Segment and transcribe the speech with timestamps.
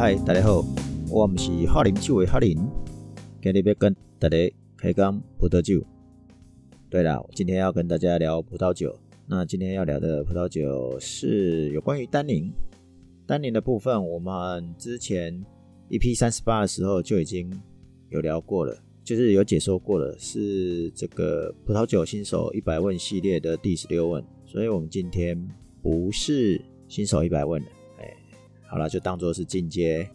[0.00, 0.64] 嗨，大家好，
[1.10, 2.56] 我们是哈林酒的哈林，
[3.42, 5.86] 今天要跟大家开讲葡萄酒。
[6.88, 8.98] 对了，今天要跟大家聊葡萄酒。
[9.26, 12.50] 那今天要聊的葡萄酒是有关于单宁。
[13.26, 15.38] 单宁的部分，我们之前
[15.90, 17.52] EP 三十八的时候就已经
[18.08, 24.24] 有聊过了，就是有解说过了，是这个葡萄酒新手一百问系列的第十六问。
[24.46, 25.38] 所以我们今天
[25.82, 26.58] 不是
[26.88, 27.68] 新手一百问了。
[28.70, 30.08] 好了，就当做是进阶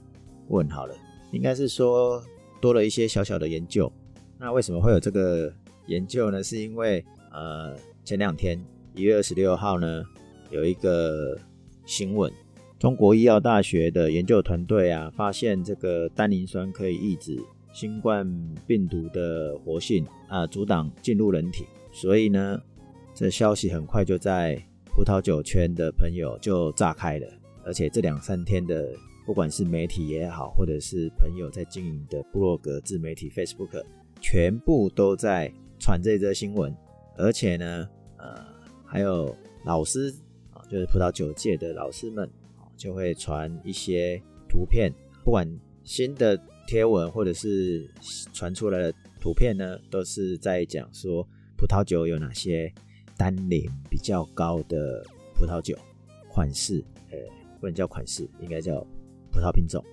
[0.48, 0.96] 问好了。
[1.32, 2.24] 应该是说
[2.62, 3.92] 多了一些小小的研究。
[4.40, 5.54] 那为什么会有这个
[5.88, 6.42] 研究呢？
[6.42, 8.58] 是因为呃前两天
[8.96, 10.04] 一月二十六号呢
[10.52, 11.38] 有一个
[11.86, 12.32] 新闻，
[12.80, 17.38] 中国医药大学的研究团队啊发现这个单磷酸可以抑制
[17.74, 18.26] 新冠
[18.66, 21.66] 病毒的活性啊，阻挡进入人体。
[21.92, 22.62] 所以呢，
[23.14, 27.28] 这消息很快就在葡萄酒圈的朋友就炸开了。
[27.66, 33.84] 而且这两三天的，不管是媒体也好，或者是朋友在经营的部落格、自媒体 Facebook，
[34.22, 36.74] 全部都在传这则新闻。
[37.18, 38.46] 而且呢，呃，
[38.86, 40.14] 还有老师
[40.52, 45.50] 啊，就是葡萄酒界的老师们啊，就会传一些图片，不管
[45.84, 47.90] 新的贴文或者是
[48.32, 52.72] 传出来的图片呢，都是在讲说葡萄酒有哪些
[53.18, 55.76] 单宁比较高的葡萄酒
[56.30, 56.84] 款式，
[57.66, 58.80] 不能叫款式，应该叫
[59.32, 59.84] 葡萄品种。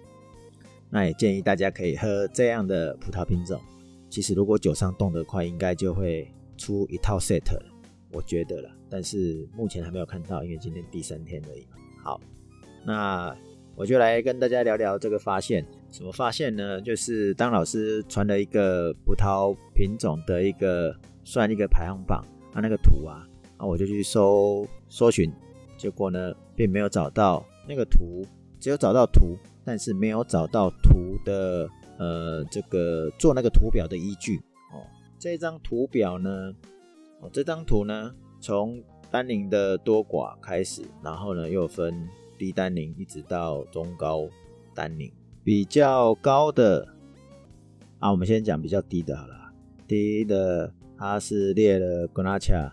[0.90, 3.58] 那也建议大家可以喝这样的葡萄品种。
[4.10, 7.64] 其实如果酒商动得快，应该就会出一套 set 了，
[8.12, 8.68] 我觉得了。
[8.90, 11.66] 但是目前还没有看到，因为今天第三天而已。
[12.04, 12.20] 好，
[12.84, 13.34] 那
[13.74, 15.66] 我就来跟大家聊聊这个发现。
[15.90, 16.78] 什么发现呢？
[16.78, 23.26] 就是当老师传了一个葡萄品种的一个算一个排行榜，啊，那个图啊，
[23.58, 25.32] 那我就去搜搜寻，
[25.78, 27.42] 结果呢，并没有找到。
[27.68, 28.24] 那个图
[28.58, 34.38] 只有找到图，但是没有找到图的呃这个做那个图表的依据
[34.72, 34.82] 哦。
[35.18, 36.52] 这张图表呢，
[37.20, 44.28] 哦这张图呢从单宁的多寡开始，然后呢又分低单宁一直到中高
[44.74, 45.12] 单宁，
[45.44, 46.88] 比较高的
[47.98, 49.34] 啊，我们先讲比较低的好了。
[49.86, 52.70] 低的它是列了 Granacha，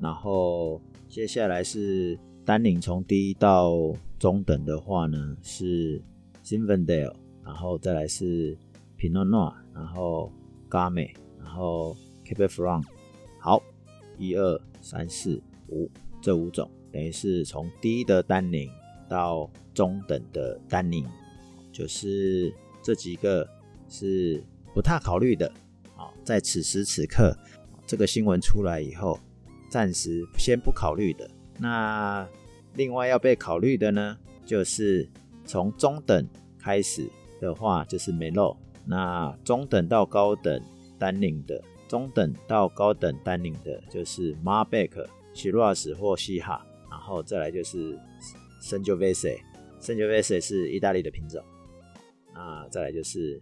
[0.00, 6.02] 然后接下来是单宁从低到中等的话呢是
[6.44, 7.12] Sinfandel，
[7.44, 8.56] 然后再来是
[8.98, 10.32] Pinot Noir，然后
[10.70, 12.84] Gamay，然后 Cabernet Franc。
[13.40, 13.62] 好，
[14.18, 15.90] 一二三四五，
[16.20, 18.70] 这五种等于是从低的单宁
[19.08, 21.06] 到中等的单宁，
[21.72, 22.52] 就是
[22.82, 23.48] 这几个
[23.88, 24.42] 是
[24.74, 25.52] 不太考虑的。
[25.94, 27.36] 好，在此时此刻，
[27.86, 29.18] 这个新闻出来以后，
[29.68, 31.30] 暂时先不考虑的。
[31.58, 32.26] 那
[32.76, 35.08] 另外要被考虑的呢，就是
[35.46, 36.28] 从中等
[36.58, 37.08] 开始
[37.40, 38.58] 的话，就是 Merlot。
[38.84, 40.62] 那中等到高等
[40.98, 44.90] 单宁的，中等到高等单宁的，就是 Marbec、
[45.34, 46.64] Shiraz 或西哈。
[46.90, 47.98] 然后再来就是
[48.62, 51.42] Sangiovese，Sangiovese 是意大利的品种。
[52.34, 53.40] 那再来就是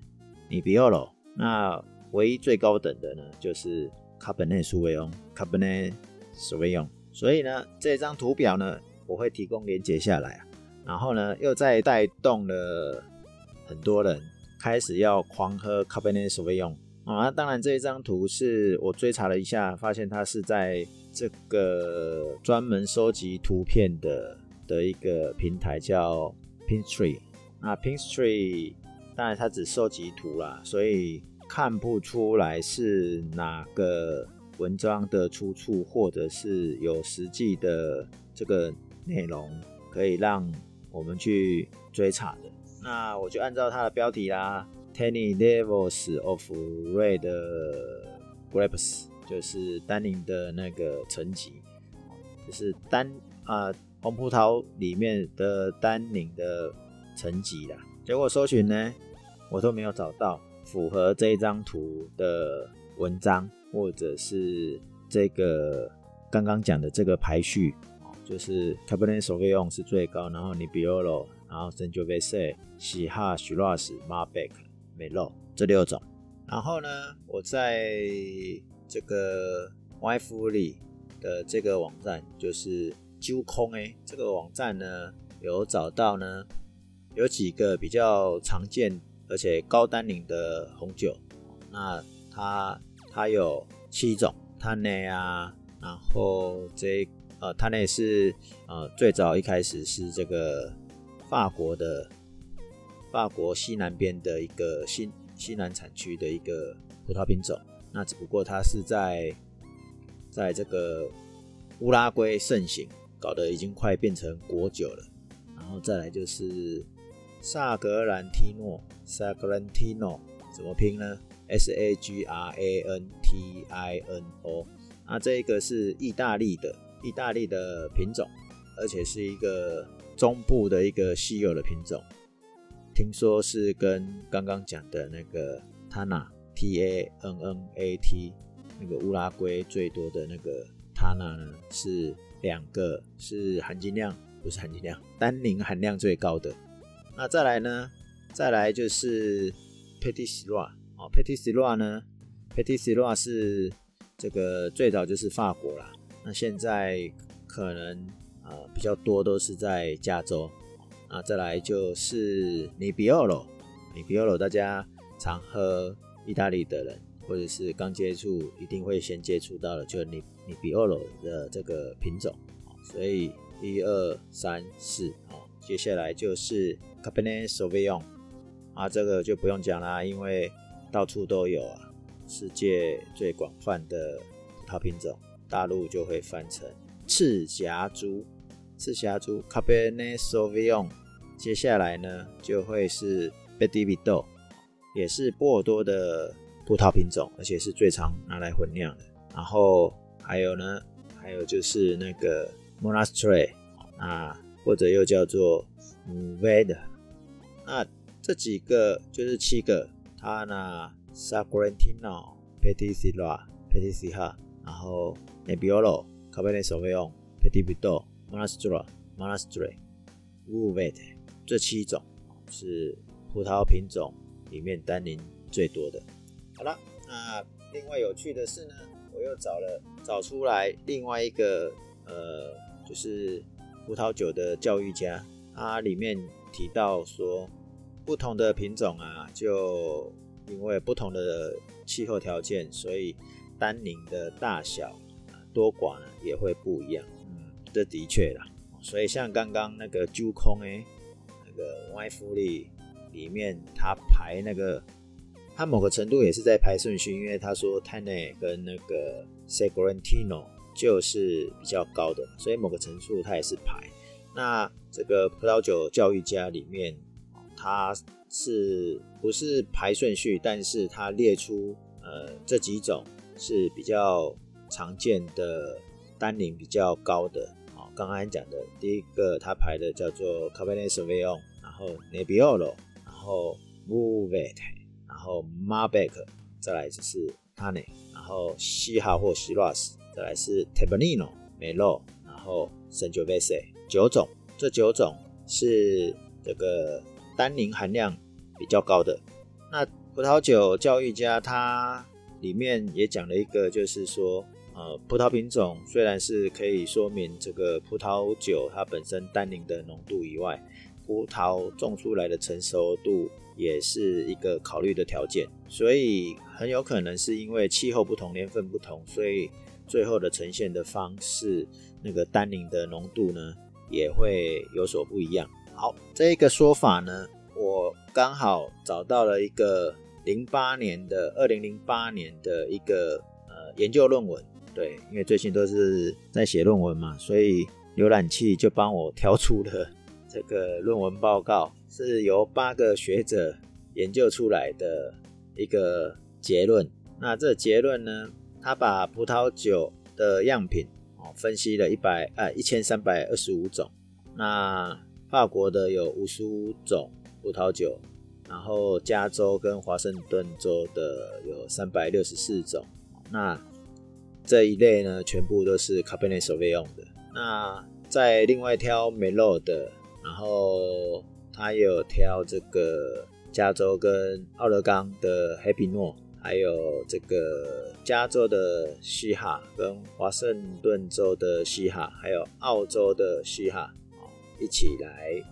[0.48, 1.10] Nebbiolo。
[1.36, 3.90] 那唯一最高等的呢，就是
[4.20, 5.92] Cabernet Sauvignon，Cabernet
[6.32, 6.88] Sauvignon。
[7.10, 8.80] 所以呢，这张图表呢。
[9.06, 10.40] 我会提供连接下来，
[10.86, 13.02] 然后呢，又再带动了
[13.66, 14.20] 很多人
[14.60, 17.30] 开始要狂喝 Cabernet s a v i g n 啊。
[17.30, 26.34] 当然，这一张图是我追查了一下，发现它是在这个专门收集图片的的一个平台叫
[26.66, 27.20] Pinkstreet。
[27.60, 28.74] 那 Pinkstreet
[29.14, 34.26] 当然它只收集图啦，所以看不出来是哪个
[34.58, 38.72] 文章的出处，或者是有实际的这个。
[39.04, 39.50] 内容
[39.90, 40.50] 可以让
[40.90, 42.50] 我们去追查的，
[42.82, 47.26] 那我就按照它的标题啦，Tannin levels of red
[48.52, 51.54] grapes，就是单宁的那个层级，
[52.46, 53.10] 就是单
[53.44, 56.72] 啊、红葡萄里面的单宁的
[57.16, 57.76] 层级啦。
[58.04, 58.94] 结果搜寻呢，
[59.50, 65.90] 我都没有找到符合这一张图的文章，或者是这个
[66.30, 67.74] 刚刚讲的这个排序。
[68.24, 74.50] 就是 Cabernet Sauvignon 是最高，然后 Nebbiolo，然后 Sangiovese、西哈、Shiraz、Malbec、
[74.98, 76.00] Merlot 这六种。
[76.46, 76.88] 然后呢，
[77.26, 78.00] 我在
[78.88, 80.74] 这个 Wine Fury
[81.20, 86.44] 的这个网站，就是酒空诶，这个网站呢有找到呢，
[87.14, 88.98] 有几个比较常见
[89.28, 91.14] 而且高单宁的红酒。
[91.70, 92.80] 那它
[93.12, 97.06] 它有七种，它内啊，然后这。
[97.44, 98.34] 呃，它那是
[98.66, 100.72] 呃最早一开始是这个
[101.28, 102.08] 法国的
[103.12, 106.74] 法国西南边的一个西西南产区的一个
[107.06, 107.54] 葡萄品种。
[107.92, 109.30] 那只不过它是在
[110.30, 111.06] 在这个
[111.80, 112.88] 乌拉圭盛行，
[113.20, 115.04] 搞得已经快变成国酒了。
[115.54, 116.82] 然后再来就是
[117.42, 120.18] 萨格兰提诺 （Sagrantino），
[120.50, 121.18] 怎么拼呢
[121.48, 124.66] ？S A G R A N T I N O。
[125.06, 126.74] 那这一个是意大利的，
[127.04, 128.26] 意大利的品种，
[128.78, 129.86] 而且是一个
[130.16, 132.02] 中部的一个稀有的品种。
[132.94, 135.60] 听说是跟刚刚讲的那个
[135.90, 138.32] Tana T A N N A T
[138.80, 146.54] 那个乌拉圭最多的那个 Tana 呢，是两个是含金量不是含金量，单宁含量最高的。
[147.16, 147.90] 那再来呢？
[148.32, 149.52] 再来就是
[150.00, 152.02] Petit Syrah 哦，Petit Syrah 呢
[152.56, 153.70] ，Petit Syrah 是。
[154.16, 155.92] 这个最早就是法国啦，
[156.24, 157.12] 那现在
[157.46, 158.06] 可能
[158.44, 160.50] 呃比较多都是在加州，
[161.10, 163.46] 那再来就是 Nebbiolo
[163.94, 164.86] Nebbiolo 大家
[165.18, 165.94] 常喝
[166.26, 166.98] 意大利的人
[167.28, 172.34] 或者是刚接触一定会先接触到的，就是 Nebbiolo 的这个品种，
[172.82, 173.30] 所以
[173.62, 178.02] 一二三四，哦，接下来就是 Cabernet Sauvignon
[178.74, 180.50] 啊，这个就不用讲啦，因为
[180.90, 181.90] 到处都有啊。
[182.26, 184.18] 世界最广泛的
[184.56, 185.14] 葡萄品种，
[185.54, 186.68] 大陆就会翻成
[187.06, 188.24] 赤霞珠，
[188.76, 190.88] 赤霞珠 Cabernet Sauvignon。
[191.36, 194.26] 接下来呢，就会是 b e d i v i d o
[194.96, 196.34] 也是波尔多的
[196.66, 199.04] 葡萄品种，而且是最常拿来混酿的。
[199.32, 200.82] 然后还有呢，
[201.16, 203.48] 还有就是那个 m o n a s t r e
[203.96, 205.64] 啊，或者又叫做
[206.08, 206.76] m v e d
[207.64, 207.86] 那
[208.20, 213.38] 这几个就是七个，它呢 Sagrantino、p e t i t i l a
[213.70, 215.14] p e t i t i h a 然后
[215.46, 217.10] Nebbiolo、Cabernet Sauvignon、
[217.40, 218.86] Petit Verdot、Monastrell、
[219.18, 219.76] Monastrell、
[220.48, 222.02] Mourvedre，这七种
[222.50, 222.96] 是
[223.32, 224.14] 葡萄品种
[224.50, 225.20] 里面单宁
[225.50, 226.02] 最多的。
[226.56, 228.74] 好了，那另外有趣的是呢，
[229.12, 231.70] 我又找了找出来另外一个
[232.06, 232.54] 呃，
[232.86, 233.42] 就是
[233.86, 235.24] 葡萄酒的教育家，
[235.54, 236.16] 他里面
[236.52, 237.48] 提到说，
[238.06, 240.10] 不同的品种啊，就
[240.48, 241.54] 因为不同的
[241.84, 243.14] 气候条件，所以
[243.58, 244.98] 单宁的大小
[245.54, 247.02] 多寡呢也会不一样。
[247.30, 248.44] 嗯，这的确啦。
[248.82, 250.84] 所以像刚刚那个酒空诶，
[251.46, 252.66] 那个 Foodie
[253.12, 254.82] 里面，他排那个，
[255.54, 263.82] 他某个程度也是在排顺序，因为他说 Tannat 跟那个 Sagrantino 就是比较高的，所以某个程度他也是排。
[264.34, 266.94] 那这个葡萄酒教育家里面，
[267.56, 267.94] 他。
[268.36, 270.40] 是不是排顺序？
[270.42, 271.72] 但是它列出
[272.02, 273.04] 呃这几种
[273.36, 274.34] 是比较
[274.70, 275.78] 常见的
[276.18, 283.56] 单宁比较高的啊，刚刚讲的第一个，它排的叫做 Cabernet Sauvignon，然后 Nebbiolo，然后
[283.88, 284.62] m o v e t
[285.08, 286.10] 然后 MABEC，
[286.60, 291.06] 再来就是 t a n n i 然后西哈或西拉 r s 再来是 t a b e r n
[291.06, 293.58] i n o 梅洛然后 s a n g i o v e s e
[293.88, 297.02] 九种，这九种是这个
[297.36, 298.16] 单宁含量
[298.58, 299.18] 比较高的。
[299.70, 299.84] 那
[300.14, 302.04] 葡萄酒教育家他
[302.40, 310.60] 里面也讲了一个，就是说呃，葡萄品种虽然是可以说明这个葡萄酒它本身单宁的浓度以外，
[311.06, 315.46] 葡萄种出来的成熟度也是一个考虑的条件。
[315.68, 319.48] 所以很有可能是因为气候不同、年份不同，所以
[319.86, 321.66] 最后的呈现的方式，
[322.02, 323.54] 那个单宁的浓度呢
[323.90, 325.48] 也会有所不一样。
[325.74, 327.26] 好，这个说法呢。
[327.56, 329.94] 我刚好找到了一个
[330.24, 334.44] 零八年的二零零八年的一个呃研究论文，
[334.74, 337.64] 对，因为最近都是在写论文嘛，所以
[337.96, 339.88] 浏览器就帮我挑出了
[340.28, 343.54] 这个论文报告，是由八个学者
[343.94, 345.14] 研究出来的
[345.56, 346.88] 一个结论。
[347.20, 348.28] 那这结论呢，
[348.60, 353.90] 他把葡萄酒的样品哦分析了一百呃一千三百二十五种，
[354.34, 354.98] 那
[355.30, 357.10] 法国的有五十五种。
[357.42, 358.00] 葡萄酒，
[358.48, 362.82] 然后加州跟华盛顿州的有三百六十四种，
[363.30, 363.54] 那
[364.44, 367.04] 这一类呢，全部都是 Cabernet Sauvignon 的。
[367.34, 369.90] 那再另外挑 Merlot 的，
[370.22, 383.92] 然后他也有挑这个加州跟奥勒冈的黑皮诺，还有这个加州的西哈跟华盛顿州的西哈，还有澳洲的西哈，
[384.60, 385.42] 一起来。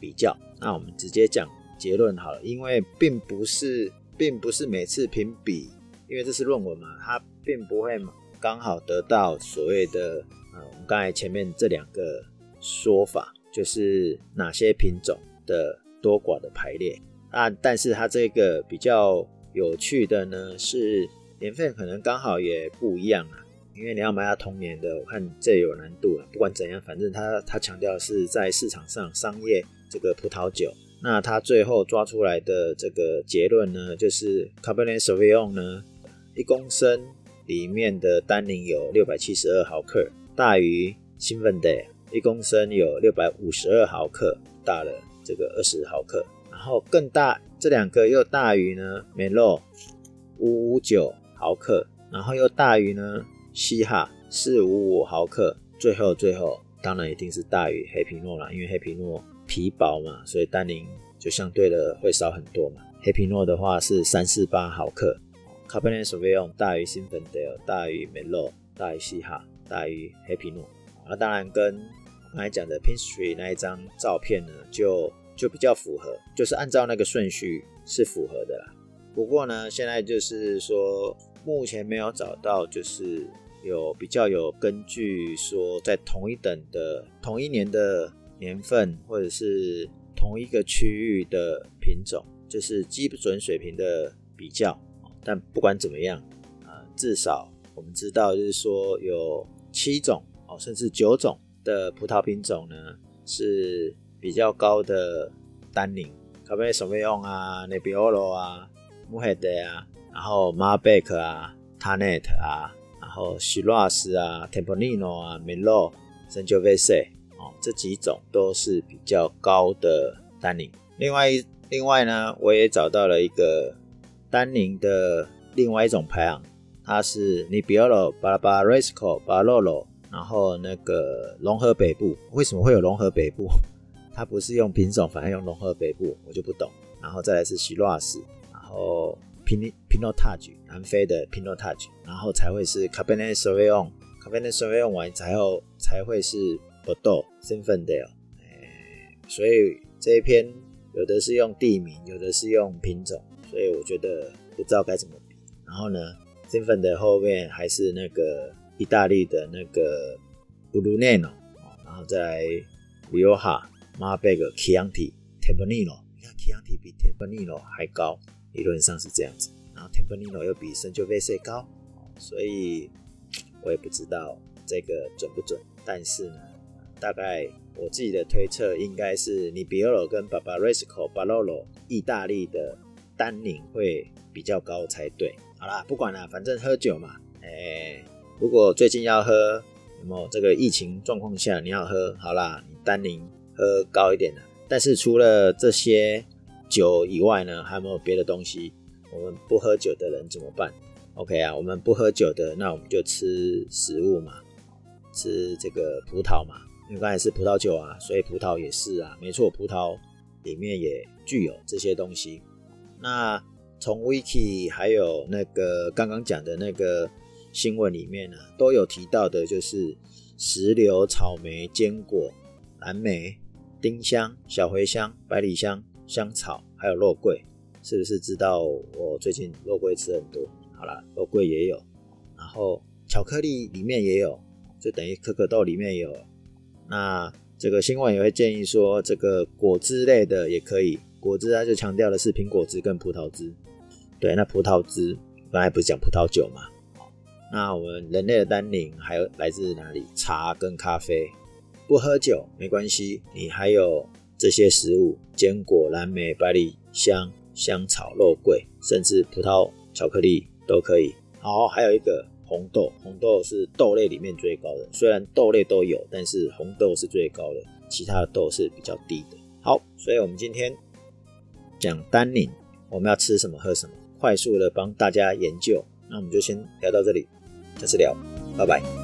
[0.00, 1.48] 比较，那我们直接讲
[1.78, 5.70] 结论好了，因为并不是，并不是每次评比，
[6.08, 7.96] 因为这是论文嘛，它并不会
[8.42, 10.16] 刚好得到所谓的，
[10.52, 12.20] 呃，我们刚才前面这两个
[12.60, 17.48] 说法，就是哪些品种的多寡的排列啊。
[17.48, 21.08] 但是它这个比较有趣的呢，是
[21.38, 23.38] 年份可能刚好也不一样啊。
[23.76, 26.26] 因为你要买它同年的，我看这有难度啊。
[26.32, 30.70] 不管怎样，反正它它强调是在市场上商业这个葡萄酒。
[31.00, 35.84] 那它最后抓出来的这个结论呢，就是 Cabernet Sauvignon 呢，
[36.34, 37.00] 一公升
[37.46, 44.92] 里面的单宁有六百七十二毫克，大于 Zinfandel 一公升有六百五十二毫克，大了
[45.24, 49.60] 这个二十毫克，然后更大，这两个又大于呢梅洛
[50.38, 60.86] 五五九毫克，然后又大于呢西哈四五五毫克，最后最后当然一定是大于黑皮诺啦，因为黑皮诺皮薄嘛，所以单宁
[61.18, 62.82] 就相对的会少很多嘛。
[63.02, 65.18] 黑皮诺的话是三四八毫克。
[65.72, 70.68] Cabernet Sauvignon 大于 Zinfandel，大于 m e l o 大于西哈，大于黑皮诺。
[71.08, 71.80] 那当然跟
[72.30, 78.66] 刚才讲的 p i n s t r e e 那一张照片呢，就就比较符合，就是按照那个顺序是符合的啦。
[79.14, 83.26] 不过呢，现在就是说目前没有找到，就是
[83.64, 94.78] 有比较有根据说在同一等的同一年的年份，或者是同一个区域的品种，就是基准水平的比较。
[95.24, 96.20] 但不管怎么样，
[96.64, 102.76] 呃，至少我们知道，就是说有七种哦，甚至九种的葡萄品种呢
[103.24, 105.30] 是比较高的
[105.72, 106.12] 单宁，
[106.44, 106.72] 可不可以？
[106.72, 108.68] 什用啊？Nebbiolo 啊
[109.64, 117.06] 啊，然后 Malbec 啊 tanet 啊，然后 Shiraz 啊 tempenino 啊，Merlot，Sangiovese
[117.38, 120.70] 哦，这几种都是比较高的单宁。
[120.98, 121.30] 另外，
[121.70, 123.76] 另外呢，我也找到了一个。
[124.32, 126.42] 单宁的另外一种排行，
[126.82, 133.46] 它是 Nebbiolo、Barbaresco、Barolo，然后那个龙河北部，为什么会有龙河北部？
[134.14, 136.70] 它不是用品种，反而用龙河北部，我就不懂。
[137.02, 146.38] 然后再来是 Shiraz，然后 Pinotage，南非的 Pinotage，然后才会是 Cabernet Sauvignon，Cabernet Sauvignon 完才后才会是
[146.86, 148.08] Bordeaux、Zinfandel。
[149.28, 150.50] 所以这一篇
[150.94, 153.22] 有的是用地名，有的是用品种。
[153.52, 155.36] 所以我觉得不知道该怎么比。
[155.66, 155.98] 然后呢
[156.48, 160.18] z i 的后面还是那个意大利的那个
[160.72, 161.32] b r u n e
[161.84, 162.40] 然后再
[163.10, 166.34] l i o h a Marbeg、Chianti、t e m p a n i n o 你看
[166.34, 168.18] Kianti 比 t e m p a n i n o 还高，
[168.54, 169.50] 理论上是这样子。
[169.74, 171.04] 然后 t e m p a n i n o 又比 s a n g i
[171.04, 171.68] o v e s e 高，
[172.18, 172.90] 所以
[173.62, 175.60] 我也不知道这个准不准。
[175.84, 176.40] 但是呢，
[176.98, 177.46] 大概。
[177.74, 182.76] 我自己的推测应该是，你比奥罗跟巴巴瑞斯科巴罗罗，意大利的
[183.22, 185.32] 单宁会比较高才对。
[185.56, 187.14] 好啦，不管了，反正喝酒嘛。
[187.40, 188.04] 哎、
[188.40, 189.62] 如果最近要喝，
[190.00, 193.24] 有没有这个疫情状况下你要喝，好啦，你单宁
[193.54, 194.42] 喝高一点的。
[194.68, 196.24] 但是除了这些
[196.68, 198.72] 酒以外呢，还有没有别的东西？
[199.12, 200.74] 我们不喝酒的人怎么办
[201.14, 204.32] ？OK 啊，我们不喝酒的，那我们就吃食物嘛，
[205.12, 206.56] 吃这个葡萄嘛，
[206.88, 209.96] 因为刚才是葡萄酒啊，所以葡萄也是啊，没错，葡萄
[210.42, 212.42] 里面也具有这些东西。
[213.02, 213.42] 那
[213.80, 217.10] 从 Wiki 还有那个刚刚讲的那个
[217.52, 219.96] 新闻里面呢，都有提到的，就是
[220.38, 222.32] 石榴、草莓、坚果、
[222.78, 223.36] 蓝莓、
[223.80, 227.44] 丁香、小茴香、百里香、香草，还有肉桂，
[227.82, 230.48] 是不是知道我最近肉桂吃很多？
[230.78, 231.76] 好啦，肉桂也有，
[232.36, 234.40] 然后巧克力里面也有，
[234.78, 236.14] 就等于可可豆里面也有。
[236.88, 241.00] 那这个新闻也会建议说，这个果汁类的也可以。
[241.22, 243.52] 果汁它就强调的是苹果汁跟葡萄汁，
[244.18, 245.16] 对，那葡萄汁
[245.52, 246.62] 刚才不是讲葡萄酒嘛？
[247.52, 250.04] 那我们人类的单宁还有来自哪里？
[250.16, 251.30] 茶跟咖啡，
[251.86, 254.04] 不喝酒没关系，你还有
[254.36, 261.14] 这些食物：坚果、蓝莓、百里香、香草、肉桂，甚至葡萄、巧克力都可以。
[261.38, 269.36] 好，还有一个红豆，红豆是豆类里面最高的，虽然豆类都有，但是红豆是最高的，其他的豆是比较低的。
[269.60, 270.74] 好，所以我们今天。
[271.82, 272.48] 讲单宁，
[272.88, 275.84] 我们要吃什么喝什么，快速的帮大家研究。
[276.08, 277.26] 那我们就先聊到这里，
[277.80, 278.16] 下次聊，
[278.56, 279.01] 拜拜。